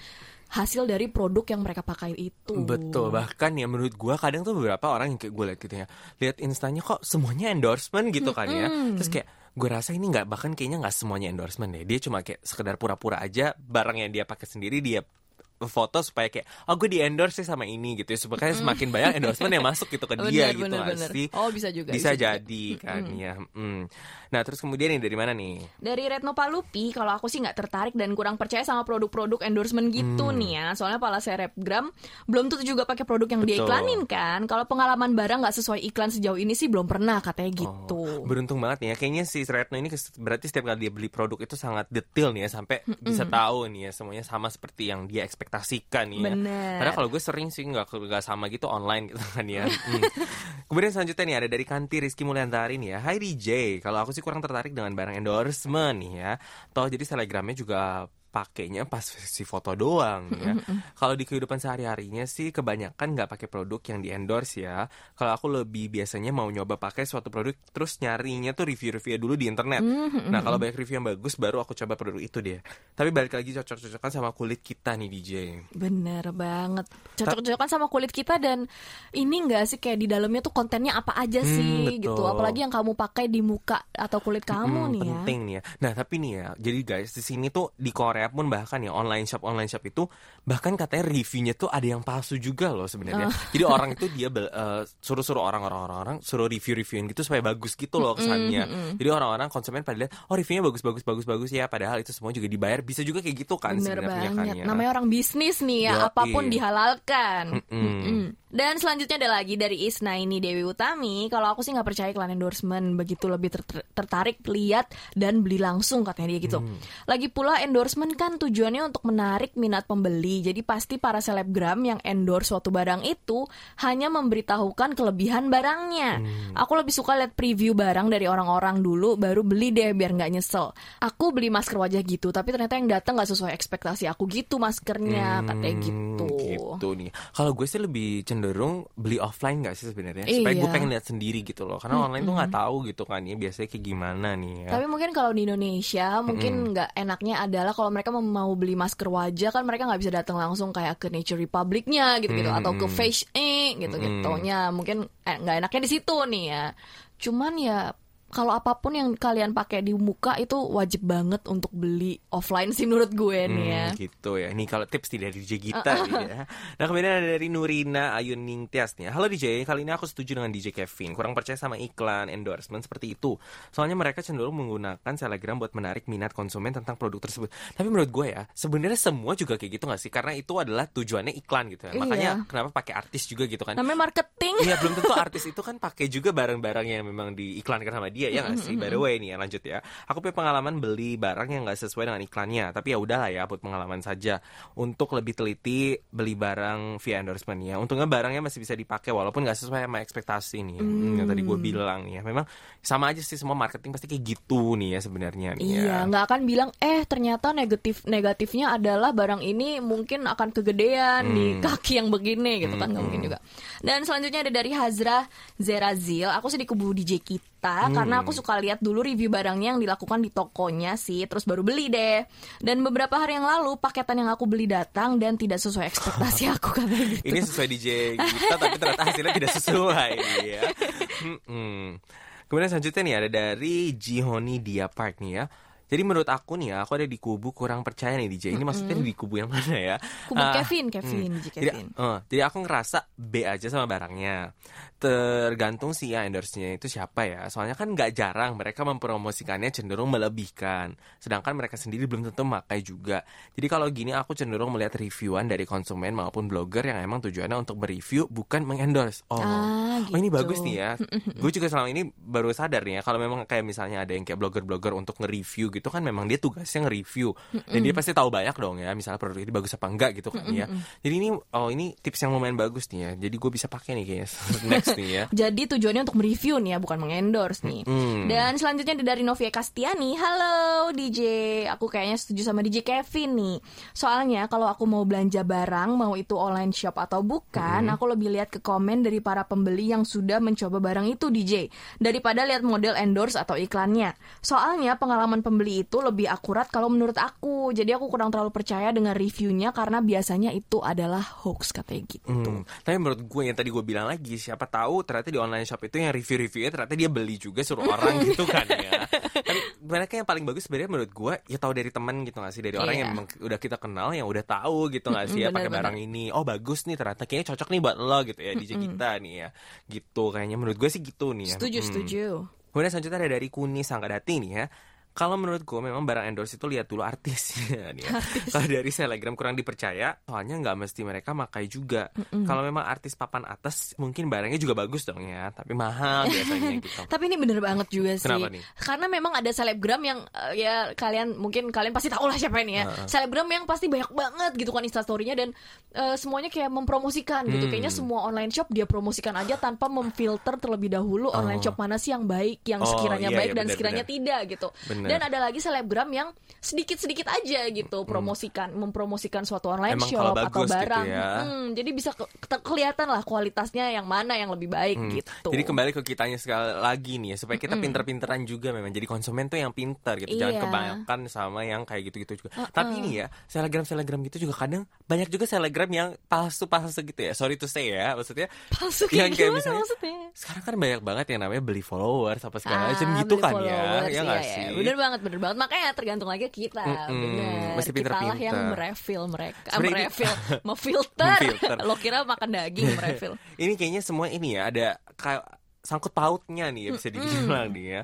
[0.49, 2.57] hasil dari produk yang mereka pakai itu.
[2.57, 5.87] Betul, bahkan ya menurut gua kadang tuh beberapa orang yang kayak gue lihat gitu ya,
[6.25, 10.55] lihat instanya kok semuanya endorsement gitu kan ya, terus kayak gue rasa ini nggak bahkan
[10.55, 14.47] kayaknya nggak semuanya endorsement deh, dia cuma kayak sekedar pura-pura aja barang yang dia pakai
[14.47, 15.02] sendiri dia
[15.66, 19.12] foto supaya kayak oh gue di endorse sih sama ini gitu ya supaya semakin banyak
[19.18, 21.10] endorsement yang masuk gitu ke dia Bener, gitu bener, nggak bener.
[21.10, 22.25] sih Oh, bisa juga, bisa, bisa juga.
[22.38, 23.82] jadi kan ya mm.
[24.28, 27.94] nah terus kemudian nih dari mana nih Dari Retno Palupi, kalau aku sih nggak tertarik
[27.97, 30.36] dan kurang percaya sama produk-produk endorsement gitu Hmm.
[30.36, 30.66] nih ya.
[30.76, 31.88] Soalnya pala selebgram
[32.26, 33.64] belum tentu juga pakai produk yang Betul.
[33.64, 34.44] diiklanin kan.
[34.44, 37.97] Kalau pengalaman barang nggak sesuai iklan sejauh ini sih belum pernah katanya gitu.
[37.97, 38.97] Oh, beruntung banget nih ya.
[38.99, 42.50] Kayaknya si Retno ini berarti setiap kali dia beli produk itu sangat detail nih ya
[42.52, 46.28] sampai bisa tahu nih ya semuanya sama seperti yang dia ekspektasikan ya.
[46.28, 46.76] Bener.
[46.76, 49.65] Karena kalau gue sering sih nggak nggak sama gitu online gitu kan ya.
[49.89, 50.04] Hmm.
[50.69, 52.99] Kemudian selanjutnya nih ada dari Kanti Rizky Mulyantari nih ya.
[53.00, 56.32] Hai DJ, kalau aku sih kurang tertarik dengan barang endorsement nih ya.
[56.76, 58.04] Toh jadi telegramnya juga
[58.39, 60.55] pakainya pas si foto doang ya.
[60.95, 64.87] Kalau di kehidupan sehari-harinya sih kebanyakan nggak pakai produk yang di endorse ya.
[65.13, 69.47] Kalau aku lebih biasanya mau nyoba pakai suatu produk terus nyarinya tuh review-review dulu di
[69.47, 69.83] internet.
[70.29, 72.63] Nah kalau banyak review yang bagus baru aku coba produk itu deh.
[72.95, 75.31] Tapi balik lagi cocok-cocokan sama kulit kita nih DJ.
[75.73, 76.87] Bener banget.
[77.17, 78.71] Cocok-cocokan sama kulit kita dan
[79.11, 82.15] ini enggak sih kayak di dalamnya tuh kontennya apa aja Hmm, sih betul.
[82.15, 82.23] gitu.
[82.25, 85.11] Apalagi yang kamu pakai di muka atau kulit kamu Mm, nih ya.
[85.17, 85.63] penting nih ya.
[85.79, 89.25] Nah tapi nih ya, jadi guys di sini tuh di Korea pun bahkan ya online
[89.25, 90.06] shop online shop itu
[90.45, 93.28] bahkan katanya reviewnya tuh ada yang palsu juga loh sebenarnya.
[93.28, 93.34] Oh.
[93.52, 98.17] Jadi orang itu dia eh, suruh-suruh orang-orang orang suruh review-reviewin gitu supaya bagus gitu loh
[98.17, 98.95] kesannya.
[98.97, 102.30] Jadi orang-orang konsumen pada lihat oh reviewnya bagus bagus bagus bagus ya padahal itu semua
[102.32, 104.64] juga dibayar bisa juga kayak gitu kan sebenarnya kan ya.
[104.64, 106.06] Namanya orang bisnis nih ya, Yoi.
[106.12, 107.45] apa pun dihalalkan.
[107.58, 107.82] Mm-mm.
[107.82, 108.25] Mm-mm.
[108.49, 111.28] Dan selanjutnya ada lagi dari Isna ini Dewi Utami.
[111.28, 116.00] Kalau aku sih nggak percaya iklan endorsement, begitu lebih ter- tertarik lihat dan beli langsung
[116.00, 116.58] katanya dia gitu.
[116.64, 116.80] Hmm.
[117.04, 120.40] Lagi pula endorsement kan tujuannya untuk menarik minat pembeli.
[120.40, 123.44] Jadi pasti para selebgram yang endorse suatu barang itu
[123.82, 126.23] hanya memberitahukan kelebihan barangnya.
[126.23, 126.54] Hmm.
[126.56, 130.73] Aku lebih suka lihat preview barang dari orang-orang dulu, baru beli deh biar nggak nyesel.
[131.02, 135.42] Aku beli masker wajah gitu, tapi ternyata yang datang nggak sesuai ekspektasi aku gitu maskernya,
[135.44, 136.26] katanya Hmm, gitu.
[136.38, 137.10] gitu nih.
[137.34, 140.25] Kalau gue sih lebih cenderung beli offline nggak sih sebenarnya?
[140.25, 140.75] Supaya gue Iya.
[140.75, 141.76] pengen lihat sendiri gitu loh.
[141.80, 144.71] Karena online tuh nggak tahu gitu kan ya biasanya kayak gimana nih ya.
[144.73, 149.50] Tapi mungkin kalau di Indonesia mungkin nggak enaknya adalah kalau mereka mau- beli masker wajah
[149.50, 153.82] kan mereka nggak bisa datang langsung kayak ke Nature Republic-nya gitu-gitu atau ke Face Inc
[153.82, 154.71] gitu-gitunya.
[154.71, 156.65] Mungkin eh, nggak enaknya di situ nih ya.
[157.19, 157.91] Cuman ya
[158.28, 162.84] kalau apa pun yang kalian pakai di muka itu wajib banget untuk beli offline sih
[162.84, 163.86] menurut gue nih ya.
[163.88, 164.52] Hmm, gitu ya.
[164.52, 166.45] Nih kalau tips nih dari DJ nih ya.
[166.76, 169.08] Nah kemudian ada dari Nurina Ayun Ningtyas nih.
[169.08, 171.17] Halo DJ, kali ini aku setuju dengan DJ Kevin.
[171.17, 173.41] Kurang percaya sama iklan, endorsement seperti itu.
[173.73, 177.49] Soalnya mereka cenderung menggunakan Telegram buat menarik minat konsumen tentang produk tersebut.
[177.49, 180.12] Tapi menurut gue ya, sebenarnya semua juga kayak gitu gak sih?
[180.12, 181.93] Karena itu adalah tujuannya iklan gitu ya.
[181.97, 182.00] Iya.
[182.04, 183.73] Makanya kenapa pakai artis juga gitu kan?
[183.73, 184.54] Namanya marketing.
[184.69, 188.43] Iya belum tentu artis itu kan pakai juga barang-barang yang memang diiklankan sama dia ya
[188.43, 188.75] nggak sih.
[188.75, 189.78] By the way nih ya lanjut ya.
[190.11, 192.75] Aku punya pengalaman beli barang yang nggak sesuai dengan iklannya.
[192.75, 194.43] Tapi ya udahlah ya buat pengalaman saja.
[194.75, 197.78] Untuk lebih teliti beli barang via endorsement ya.
[197.78, 200.75] Untungnya barangnya masih bisa dipakai walaupun nggak sesuai sama ekspektasi nih.
[200.75, 200.83] ya.
[200.83, 202.23] Hmm, yang tadi gue bilang nih ya.
[202.26, 202.45] Memang
[202.83, 205.78] sama aja sih semua marketing pasti kayak gitu nih ya sebenarnya nih ya.
[205.78, 211.47] Iya, nggak akan bilang eh ternyata negatif negatifnya adalah barang ini mungkin akan kegedean di
[211.49, 211.61] Hmm.
[211.61, 213.39] kaki yang begini gitu kan nggak mungkin juga.
[213.85, 215.28] Dan selanjutnya ada dari Hazra
[215.59, 216.31] Zerazil.
[216.33, 220.23] Aku sih di kubu DJ kita karena aku suka lihat dulu review barangnya yang dilakukan
[220.23, 222.23] di tokonya sih, terus baru beli deh.
[222.62, 226.68] Dan beberapa hari yang lalu paketan yang aku beli datang dan tidak sesuai ekspektasi aku
[226.78, 227.26] katanya gitu.
[227.26, 230.10] Ini sesuai DJ kita tapi ternyata hasilnya tidak sesuai
[230.47, 230.62] ya.
[231.26, 231.99] Mm-mm.
[232.49, 235.44] Kemudian selanjutnya nih ada dari Jihoni Dia Park nih ya.
[235.89, 238.53] Jadi menurut aku nih ya, aku ada di kubu kurang percaya nih DJ.
[238.53, 239.97] Ini maksudnya di kubu yang mana ya?
[240.29, 241.87] Kubu Ah, Kevin, Kevin, DJ jadi, Kevin.
[241.91, 244.53] eh, jadi aku ngerasa B aja sama barangnya.
[244.99, 247.47] Tergantung sih ya endorse-nya itu siapa ya.
[247.47, 250.93] Soalnya kan nggak jarang mereka mempromosikannya cenderung melebihkan.
[251.17, 253.23] Sedangkan mereka sendiri belum tentu memakai juga.
[253.55, 257.79] Jadi kalau gini aku cenderung melihat reviewan dari konsumen maupun blogger yang emang tujuannya untuk
[257.79, 259.23] mereview bukan mengendorse.
[259.31, 260.37] Oh, Ah, oh ini gitu.
[260.37, 260.91] bagus nih ya.
[261.41, 264.37] Gue juga selama ini baru sadar nih ya kalau memang kayak misalnya ada yang kayak
[264.37, 267.30] blogger-blogger untuk nge-review gitu kan memang dia tugasnya nge-review
[267.64, 270.45] dan dia pasti tahu banyak dong ya misalnya produk ini bagus apa enggak gitu kan
[270.50, 270.67] ya.
[271.00, 273.10] Jadi ini oh ini tips yang lumayan bagus nih ya.
[273.28, 274.28] Jadi gue bisa pakai nih kayaknya
[274.71, 275.25] next nih ya.
[275.30, 277.82] Jadi tujuannya untuk mereview nih ya, bukan mengendorse nih.
[277.86, 278.26] Hmm.
[278.26, 280.17] Dan selanjutnya dari Novia Castiani.
[280.19, 280.56] Halo
[280.91, 281.21] DJ,
[281.69, 283.56] aku kayaknya setuju sama DJ Kevin nih.
[283.93, 287.95] Soalnya kalau aku mau belanja barang, mau itu online shop atau bukan, Hmm.
[287.95, 291.69] aku lebih lihat ke komen dari para pembeli yang sudah mencoba barang itu DJ
[292.00, 294.17] daripada lihat model endorse atau iklannya.
[294.41, 297.71] Soalnya pengalaman pembeli itu lebih akurat kalau menurut aku.
[297.71, 302.26] Jadi aku kurang terlalu percaya dengan reviewnya karena biasanya itu adalah hoax katanya gitu.
[302.26, 305.83] Hmm, tapi menurut gue yang tadi gue bilang lagi siapa tahu ternyata di online shop
[305.83, 309.04] itu yang review-reviewnya ternyata dia beli juga suruh orang gitu kan ya.
[309.39, 312.61] Tapi mereka yang paling bagus sebenarnya menurut gue ya tahu dari teman gitu gak sih
[312.61, 313.00] dari orang Iya.
[313.00, 315.97] yang memang udah kita kenal yang udah tahu gitu gak sih ya Mm-mm, pakai barang
[315.99, 316.25] ini.
[316.31, 319.49] Oh bagus nih ternyata kayaknya cocok nih buat lo gitu ya DJ kita nih ya.
[319.85, 321.57] Gitu kayaknya menurut gue sih gitu nih ya.
[321.57, 321.89] Setuju, Hmm.
[321.89, 322.25] setuju.
[322.69, 324.65] Kemudian selanjutnya ada dari Kuni Sanggadati nih ya.
[325.19, 328.23] Kalau menurut gue memang barang endorse itu lihat dulu artisnya nih ya.
[328.54, 332.07] Kalau dari Telegram kurang dipercaya, soalnya nggak mesti mereka makai juga.
[332.31, 337.02] Kalau memang artis papan atas, mungkin barangnya juga bagus dong ya, tapi mahal biasanya gitu.
[337.11, 338.31] Tapi ini bener banget juga sih.
[338.31, 338.63] Kenapa nih?
[338.78, 342.78] Karena memang ada selebgram yang eh, ya kalian mungkin kalian pasti tahu lah siapa ini
[342.78, 342.87] ya.
[343.11, 345.50] Selebgram yang pasti banyak banget gitu kan instastorynya dan
[345.99, 347.67] eh, semuanya kayak mempromosikan gitu.
[347.67, 347.73] Hmm.
[347.75, 352.15] Kayaknya semua online shop dia promosikan aja tanpa memfilter terlebih dahulu online shop mana sih
[352.15, 354.15] yang baik, yang Oh, sekiranya iya, baik iya, dan sekiranya benar.
[354.15, 354.69] tidak gitu.
[354.87, 355.07] Benar.
[355.08, 360.62] Dan ada lagi selebgram yang sedikit-sedikit aja gitu promosikan, mempromosikan suatu online Emang shop atau
[360.62, 361.06] gitu barang.
[361.06, 361.28] ya.
[361.40, 365.10] Hmm, jadi bisa ke- ke- kelihatan lah kualitasnya yang mana yang lebih baik Hmm.
[365.12, 365.49] gitu.
[365.49, 369.47] Jadi kembali ke kitanya sekali lagi nih ya, supaya kita pinter-pinteran juga memang jadi konsumen
[369.47, 370.62] tuh yang pinter gitu, jangan Iya.
[370.62, 372.50] kebanyakan sama yang kayak gitu-gitu juga.
[372.68, 377.32] Tapi ini ya, selegram-selegram gitu juga kadang banyak juga selegram yang palsu-palsu gitu ya.
[377.32, 380.16] Sorry to say ya, maksudnya Palsu yang kayak kayak gimana misalnya maksudnya?
[380.32, 383.54] sekarang kan banyak banget yang namanya beli followers apa segala Ah, macam gitu kan ya,
[383.54, 384.62] followers, ya nggak iya, sih?
[384.62, 384.71] iya.
[384.75, 385.56] Bener banget, bener banget.
[385.63, 387.78] Makanya tergantung lagi kita, bener.
[387.78, 388.43] mesti Kita lah pinter-pinter.
[388.43, 390.34] yang merefill mereka, ah, merefill,
[390.69, 391.39] memfilter.
[391.39, 391.76] Memfilter.
[391.87, 393.34] Lo kira makan daging merefill?
[393.63, 395.47] ini kayaknya semua ini ya ada kayak
[395.89, 398.01] sangkut pautnya nih ya bisa dibilang nih ya.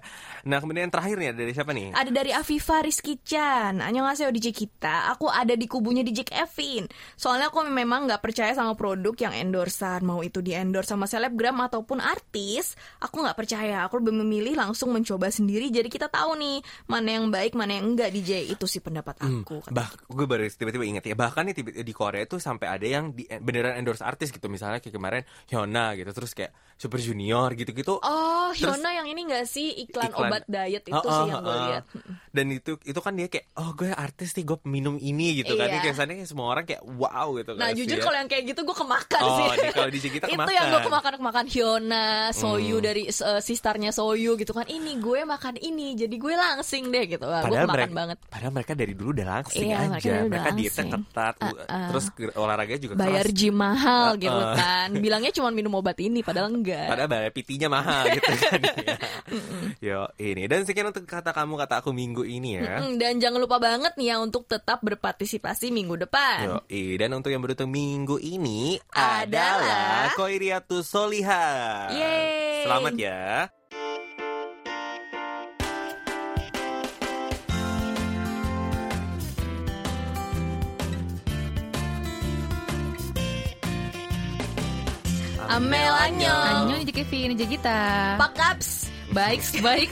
[0.48, 1.92] Nah kemudian yang terakhir nih ada dari siapa nih?
[1.92, 7.52] Ada dari Afifa Rizky Chan Annyeonghaseyo DJ kita Aku ada di kubunya DJ Kevin Soalnya
[7.52, 12.00] aku memang nggak percaya sama produk yang endorsean Mau itu di endorse sama selebgram ataupun
[12.00, 17.20] artis Aku nggak percaya Aku lebih memilih langsung mencoba sendiri Jadi kita tahu nih Mana
[17.20, 21.04] yang baik, mana yang enggak DJ Itu sih pendapat aku Bah, gue baru tiba-tiba inget
[21.04, 21.16] ya.
[21.18, 24.46] Bahkan nih tiba- di Korea tuh sampai ada yang di, beneran endorse artis gitu.
[24.46, 26.10] Misalnya kayak kemarin Hyuna gitu.
[26.14, 27.96] Terus kayak Super Junior gitu-gitu.
[27.96, 30.26] Oh, Terus- Hyuna yang ini gak sih iklan, Iklan.
[30.26, 31.64] obat diet itu Oh, sih oh, yang gue oh.
[31.68, 31.84] lihat.
[32.28, 35.66] Dan itu itu kan dia kayak oh gue artis nih gue minum ini gitu kan.
[35.66, 35.78] Iya.
[35.78, 38.04] Kayak kesannya kayak semua orang kayak wow gitu Nah kan jujur sih ya.
[38.04, 39.46] kalau yang kayak gitu gue kemakan Oh, sih.
[39.56, 40.52] di- kalau di kita itu kemakan.
[40.52, 42.84] yang gue kemakan kemakan Hyuna, Soyu Hmm.
[42.84, 44.66] dari uh, sisternya Soyu gitu kan.
[44.66, 47.22] Ini gue makan ini, jadi gue langsing deh gitu.
[47.22, 48.18] Wah, gue Padahal kemakan mereka, banget.
[48.26, 49.86] padahal mereka dari dulu udah langsing Iya, aja.
[49.86, 51.88] mereka Mereka dietnya ketat, Uh, uh.
[51.88, 53.32] terus olahraganya juga Bayar keras.
[53.32, 54.54] gym mahal gitu Uh-uh.
[54.54, 54.88] kan.
[54.92, 56.72] Bilangnya cuma minum obat ini, padahal enggak.
[56.88, 58.60] Padahal bayar PT-nya mahal gitu kan.
[58.88, 58.96] ya.
[59.78, 62.82] Yo, ini dan sekian untuk kata kamu kata aku minggu ini ya.
[62.96, 66.46] Dan jangan lupa banget nih ya untuk tetap berpartisipasi minggu depan.
[66.46, 66.58] Yo,
[66.98, 71.46] dan untuk yang beruntung minggu ini Adalah- adalah Koiriatus Soliha.
[71.90, 72.64] Yeay.
[72.64, 73.22] Selamat ya.
[85.48, 85.92] Amel.
[85.92, 87.76] Anyo ini Kevin, ini kita.
[88.16, 88.83] Pak Kaps.
[89.14, 89.90] Baik, baik.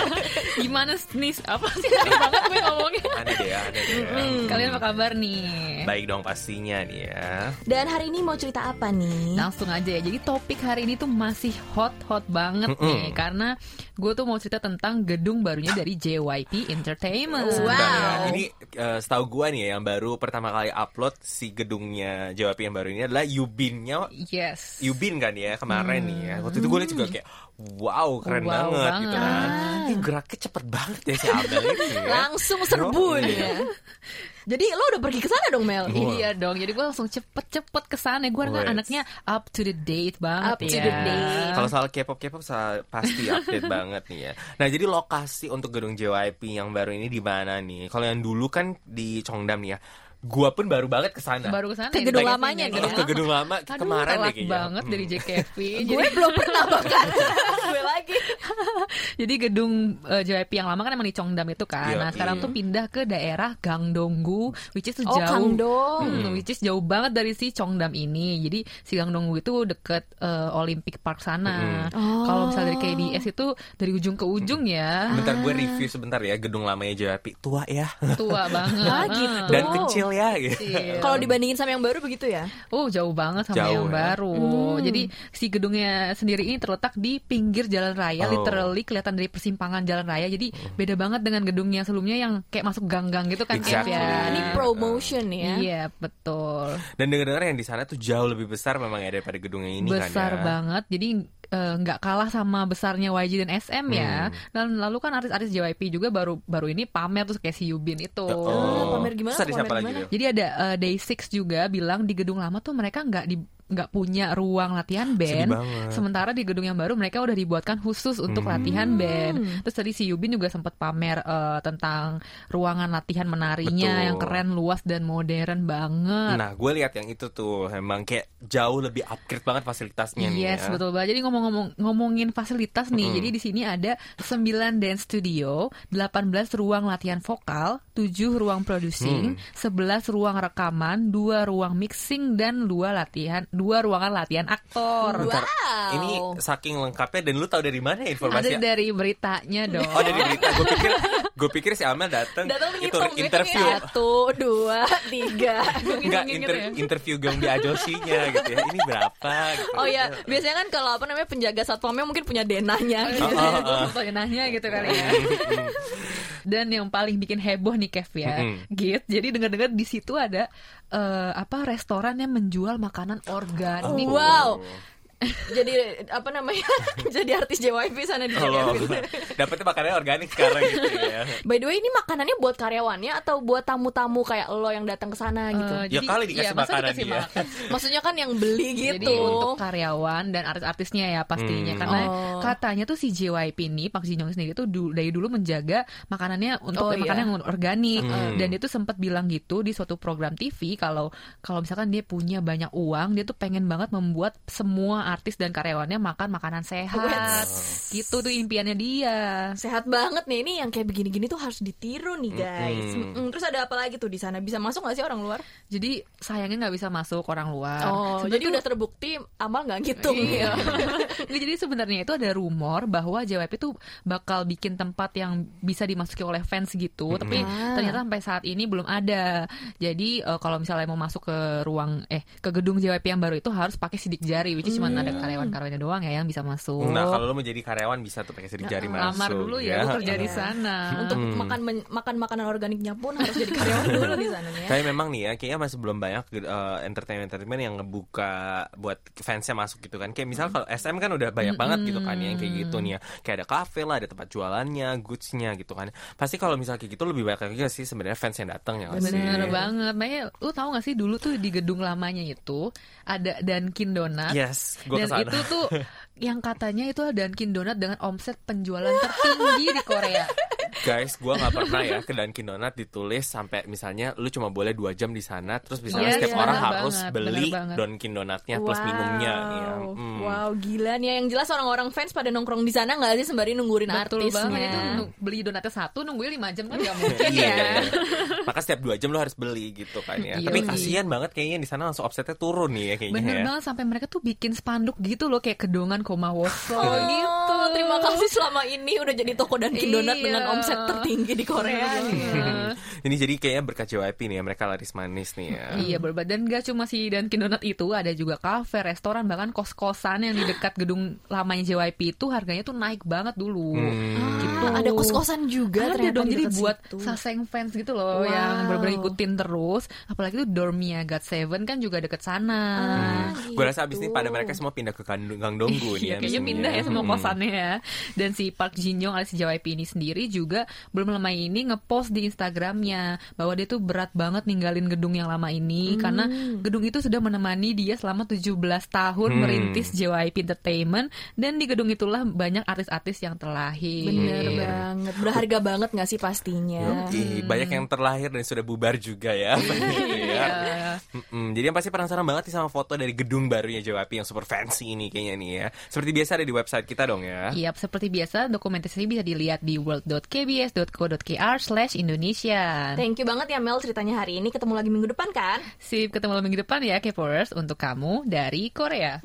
[0.64, 1.34] Gimana nih?
[1.44, 3.04] Apa sih banget gue ngomongnya?
[3.20, 4.00] Aneh deh, aneh deh.
[4.48, 5.84] Kalian apa kabar nih?
[5.84, 7.52] Baik dong pastinya nih ya.
[7.68, 9.36] Dan hari ini mau cerita apa nih?
[9.36, 10.00] Langsung aja ya.
[10.00, 12.80] Jadi topik hari ini tuh masih hot-hot banget Mm-mm.
[12.80, 13.60] nih karena
[13.92, 17.52] gue tuh mau cerita tentang gedung barunya dari JYP Entertainment.
[17.60, 17.76] Wow.
[17.76, 18.32] Ya.
[18.32, 22.76] Ini eh, setahu gua nih ya yang baru pertama kali upload si gedungnya JYP yang
[22.76, 24.80] baru ini adalah Yubinnya Yes.
[24.80, 26.36] Yubin kan ya kemarin nih ya.
[26.40, 29.00] Waktu itu gue juga kayak wow keren Wow banget, banget.
[29.00, 29.48] gitu kan.
[29.86, 32.02] Ini geraknya cepet banget ya si Abel ini ya.
[32.04, 33.50] Langsung serbu nih ya.
[34.46, 35.90] Jadi lo udah pergi ke sana dong Mel?
[35.90, 36.14] Wah.
[36.14, 38.30] Iya dong, jadi gue langsung cepet-cepet ke sana.
[38.30, 40.84] Gue kan anaknya up to the date banget Up to ya.
[40.86, 41.50] the date.
[41.50, 42.42] Kalau soal K-pop K-pop
[42.86, 44.32] pasti update banget nih ya.
[44.62, 47.90] Nah, jadi lokasi untuk gedung JYP yang baru ini di mana nih?
[47.90, 49.78] Kalau yang dulu kan di Cheongdam nih ya.
[50.26, 51.48] Gua pun baru banget ke sana.
[51.48, 52.82] Baru ke sana Ke ya, gedung lamanya nih ya.
[52.82, 54.50] Oh, ke gedung lama Aduh, kemarin deh telat kayaknya.
[54.50, 55.12] banget dari Hmm.
[55.12, 55.56] JKV.
[55.86, 57.06] Gue belum pernah bahkan.
[57.66, 58.16] gue lagi.
[59.20, 61.88] Jadi gedung eh, JYP yang lama kan emang di Cheongdam itu kan.
[61.88, 62.42] Iya, nah sekarang iya.
[62.42, 65.22] tuh pindah ke daerah Gangdonggu, which is Oh, jauh.
[65.22, 66.02] Kangdong.
[66.02, 68.42] Hmm, which is jauh banget dari si Cheongdam ini.
[68.42, 71.86] Jadi si Gangdonggu itu deket eh, Olympic Park sana.
[71.92, 72.24] Oh.
[72.24, 76.34] Kalau misalnya dari KBS itu dari ujung ke ujung ya, Bentar gue review sebentar ya
[76.36, 77.38] gedung lamanya JYP.
[77.38, 77.86] Tua ya.
[78.16, 78.88] tua banget.
[78.88, 79.40] Ah, gitu.
[79.48, 80.56] Dan kecil ya gitu.
[80.64, 80.98] Iya.
[80.98, 82.48] Kalau dibandingin sama yang baru begitu ya?
[82.72, 83.92] Oh jauh banget sama Jauh, yang ya?
[83.92, 84.32] baru.
[84.32, 84.80] Hmm.
[84.80, 88.32] Jadi si gedungnya sendiri ini terletak di pinggir jalan raya, Oh.
[88.32, 90.26] literally kelihatan dari persimpangan jalan raya.
[90.26, 93.92] Jadi beda banget dengan gedungnya sebelumnya yang kayak masuk gang-gang gitu kan Exactly.
[93.92, 94.32] ya.
[94.32, 95.54] Ini promotion ya.
[95.58, 96.80] Iya betul.
[96.96, 100.32] Dan dengar-dengar yang di sana tuh jauh lebih besar memang ya daripada gedungnya ini Besar
[100.32, 100.44] kan ya.
[100.44, 100.84] banget.
[100.88, 101.08] Jadi
[101.50, 104.28] eh, nggak kalah sama besarnya YG dan SM ya.
[104.28, 104.34] Hmm.
[104.52, 108.26] Dan lalu kan artis-artis JYP juga baru baru ini pamer tuh kayak si Yubin itu.
[108.26, 109.36] Oh, pamer gimana?
[109.36, 109.98] Pamer lagi gimana?
[110.10, 114.30] Jadi ada eh, Day6 juga bilang di gedung lama tuh mereka nggak di nggak punya
[114.32, 115.50] ruang latihan band.
[115.90, 118.52] Sementara di gedung yang baru mereka udah dibuatkan khusus untuk Hmm.
[118.54, 119.36] latihan band.
[119.62, 124.06] Terus tadi si Yubin juga sempat pamer eh, tentang ruangan latihan menarinya Betul.
[124.06, 126.36] yang keren, luas dan modern banget.
[126.36, 130.62] Nah, gue lihat yang itu tuh emang kayak jauh lebih upgrade banget fasilitasnya nih Yes,
[130.64, 130.70] ya.
[130.70, 131.16] betul banget.
[131.16, 133.02] Jadi ngomong-ngomong ngomongin fasilitas nih.
[133.04, 133.16] Mm-mm.
[133.18, 139.40] Jadi di sini ada 9 dance studio, 18 ruang latihan vokal, 7 ruang producing, Hmm.
[139.52, 145.24] 11 ruang rekaman, 2 ruang mixing dan 2 latihan, 2 ruangan latihan aktor.
[145.24, 145.90] Bentar, Wow.
[145.92, 148.58] Ini saking lengkapnya dan lu tahu dari mana ya Ada informasinya?
[148.60, 149.88] dari beritanya dong.
[149.88, 150.46] Oh dari berita.
[150.52, 150.92] Gue pikir
[151.36, 153.64] gue pikir si Amel datang Datang itu ngitung interview.
[153.66, 155.64] Satu, dua, tiga.
[155.82, 156.68] Enggak Ngitungin inter- gitu ya.
[156.76, 158.58] interview Gong di Ajosinya gitu ya.
[158.62, 159.72] Ini berapa gitu.
[159.74, 163.26] Oh ya, biasanya kan kalau apa namanya penjaga satpamnya mungkin punya denahnya gitu.
[163.26, 163.80] Oh, oh, oh.
[163.90, 165.08] Pertanyaannya gitu kali ya.
[166.46, 168.70] Dan yang paling bikin heboh nih Kev ya, Mm-mm.
[168.70, 169.02] Git.
[169.10, 170.46] Jadi dengar-dengar di situ ada
[170.94, 174.06] eh, apa restoran yang menjual makanan organik.
[174.06, 174.62] Wow.
[175.48, 175.72] Jadi
[176.06, 176.60] apa namanya?
[177.16, 179.00] jadi artis JYP sana di Oh, Kevin.
[179.32, 181.24] dapetnya makanannya organik sekarang gitu ya.
[181.42, 185.16] By the way, ini makanannya buat karyawannya atau buat tamu-tamu kayak lo yang datang ke
[185.16, 185.74] sana gitu?
[185.78, 187.14] Eh, Ya kali dikasih masa makanan dikasih dia.
[187.18, 187.44] makan?
[187.72, 188.92] Maksudnya kan yang beli gitu.
[188.98, 191.80] Jadi untuk karyawan dan artis-artisnya ya pastinya Hmm.
[191.80, 192.38] karena Oh.
[192.38, 196.60] katanya tuh si JYP ini Park Jin Young sendiri tuh du- dari dulu menjaga makanannya
[196.60, 197.00] Oh, untuk iya.
[197.00, 198.36] makanan yang organik Hmm.
[198.36, 201.08] dan dia tuh sempat bilang gitu di suatu program TV kalau
[201.40, 205.96] kalau misalkan dia punya banyak uang dia tuh pengen banget membuat semua artis dan karyawannya
[205.96, 207.88] makan makanan sehat Wets.
[207.88, 209.16] gitu tuh impiannya dia
[209.54, 212.90] Sehat banget nih ini yang kayak begini-gini tuh harus ditiru nih guys.
[212.92, 213.14] Mm-mm.
[213.14, 213.26] Mm-mm.
[213.30, 214.38] Terus ada apa lagi tuh di sana?
[214.38, 215.40] Bisa masuk gak sih orang luar?
[215.66, 220.14] jadi sayangnya nggak bisa masuk orang luar Oh, Sebenarnya jadi udah terbukti amal nggak ngitung.
[220.16, 220.50] Iya.
[221.26, 223.70] Nggak, jadi sebenarnya itu ada rumor bahwa JYP itu
[224.02, 227.74] bakal bikin tempat yang bisa dimasuki oleh fans gitu, tapi Ah.
[227.74, 229.46] ternyata sampai saat ini belum ada.
[229.76, 233.50] Jadi eh, kalau misalnya mau masuk ke ruang eh ke gedung JYP yang baru itu
[233.50, 236.88] harus pakai sidik jari, which is cuma ada karyawan-karyawannya doang ya yang bisa masuk.
[236.88, 239.12] Nah, kalau lo mau jadi karyawan bisa tuh pakai sidik jari masuk.
[239.16, 240.34] Lamar dulu ya, lu kerja di Iya.
[240.34, 240.76] sana.
[241.04, 244.68] Untuk makan makan makanan organiknya pun harus jadi karyawan dulu di sana ya.
[244.68, 248.30] Tapi memang nih ya, kayaknya masih belum banyak uh, entertainment-entertainment yang ngebuka
[248.76, 250.10] buat fansnya masuk gitu kan.
[250.12, 252.90] Kayak misal kalau SM kan udah banyak banget gitu kan ya, yang kayak gitu nih
[252.96, 252.98] ya.
[253.22, 255.88] Kayak ada cafe lah, ada tempat jualannya, goods-nya gitu kan.
[256.14, 259.02] Pasti kalau misal kayak gitu lebih banyak lagi sih sebenarnya fans yang datang ya nggak
[259.02, 259.14] sih?
[259.16, 259.94] Bener banget.
[259.96, 262.68] Makanya lu tahu gak sih dulu tuh di gedung lamanya itu
[263.06, 264.32] ada Dunkin Donat.
[264.34, 265.22] Yes, gue Dan ke sana.
[265.26, 265.64] itu tuh
[266.18, 270.24] yang katanya itu Dunkin Donat dengan omset penjualan tertinggi di Korea.
[270.78, 274.92] Guys, gue nggak pernah ya ke Dunkin Donat ditulis sampai misalnya lu cuma boleh dua
[274.92, 277.48] jam di sana, terus misalnya Iya, setiap iya, orang harus banget, beli.
[277.74, 279.34] Dunkin Donatnya plus minumnya.
[279.34, 279.72] Ya.
[279.82, 280.18] Hmm.
[280.20, 281.14] Wow, gila nih ya.
[281.18, 284.36] Yang jelas orang-orang fans pada nongkrong di sana nggak sih sembari nungguin Betul artisnya.
[284.46, 284.80] banget itu
[285.16, 287.50] beli donatnya satu nungguin lima jam kan gak mungkin Iya.
[287.50, 287.76] ya.
[288.44, 290.38] Maka setiap dua jam lo harus beli gitu kan ya.
[290.38, 290.68] Iya, Tapi iya.
[290.70, 293.44] kasihan banget kayaknya di sana langsung offsetnya turun nih ya kayaknya Bener ya.
[293.44, 297.55] banget sampai mereka tuh bikin spanduk gitu loh kayak kedongan koma woso Oh, gitu.
[297.68, 300.24] Terima kasih selama ini udah jadi toko Dunkin Donat Iya.
[300.24, 301.88] dengan omset tertinggi di Korea.
[301.98, 302.52] Iya.
[302.98, 305.66] Ini jadi kayaknya berkat JYP nih ya mereka laris manis nih ya.
[305.76, 310.22] Iya berbat dan gak cuma si Dunkin Donat itu ada juga kafe, restoran bahkan kos-kosan
[310.22, 313.78] yang di dekat gedung lamanya JYP itu harganya tuh naik banget dulu.
[313.78, 314.18] Hmm.
[314.36, 314.64] Gitu.
[314.66, 316.96] Ah, ada kos-kosan juga Ada ternyata dong di jadi buat situ.
[316.98, 318.26] saseng fans gitu loh Wow.
[318.26, 319.84] yang bener-bener ikutin terus.
[320.06, 322.60] Apalagi tuh Dormia God Seven kan juga deket sana.
[322.74, 324.16] Ah, Gue rasa abis ini gitu.
[324.16, 326.18] pada mereka semua pindah ke Gang Donggu nih Iya, ya.
[326.18, 327.12] kayaknya pindah ya semua Hmm.
[327.12, 327.72] kosannya ya.
[328.12, 332.12] Dan si Park Jin Young alias si JYP ini sendiri juga belum lama ini ngepost
[332.12, 335.98] di Instagramnya bahwa dia tuh berat banget ninggalin gedung yang lama ini Hmm.
[335.98, 336.24] karena
[336.60, 338.52] gedung itu sudah menemani dia selama 17
[338.86, 339.40] tahun Hmm.
[339.40, 344.06] merintis JYP Entertainment dan di gedung itulah banyak artis-artis yang terlahir.
[344.06, 344.58] Bener Iya.
[344.58, 347.06] banget, berharga banget gak sih pastinya?
[347.06, 349.56] Oke, banyak yang terlahir dan sudah bubar juga ya.
[349.56, 350.46] Iya.
[351.12, 354.42] Mm-mm, Jadi yang pasti penasaran banget nih sama foto dari gedung barunya JYP yang super
[354.42, 355.66] fancy ini kayaknya nih ya.
[355.86, 357.45] Seperti biasa ada di website kita dong ya.
[357.52, 362.94] Iya, seperti biasa dokumentasi bisa dilihat di world.kbs.co.kr slash Indonesia.
[362.96, 364.48] Thank you banget ya Mel ceritanya hari ini.
[364.48, 365.60] Ketemu lagi minggu depan kan?
[365.76, 369.20] Sip, ketemu lagi minggu depan ya K-Popers untuk kamu dari Korea.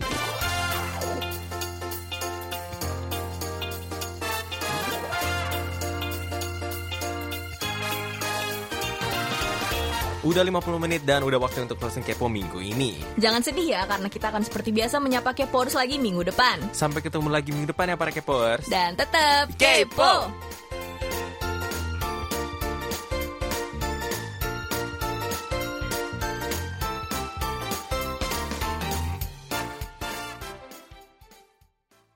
[10.22, 13.02] Udah 50 menit dan udah waktu untuk closing kepo minggu ini.
[13.18, 16.62] Jangan sedih ya karena kita akan seperti biasa menyapa K-popers lagi minggu depan.
[16.78, 18.70] Sampai ketemu lagi minggu depan ya para Kepers.
[18.70, 19.98] Dan tetap Kepo!
[19.98, 20.61] kepo.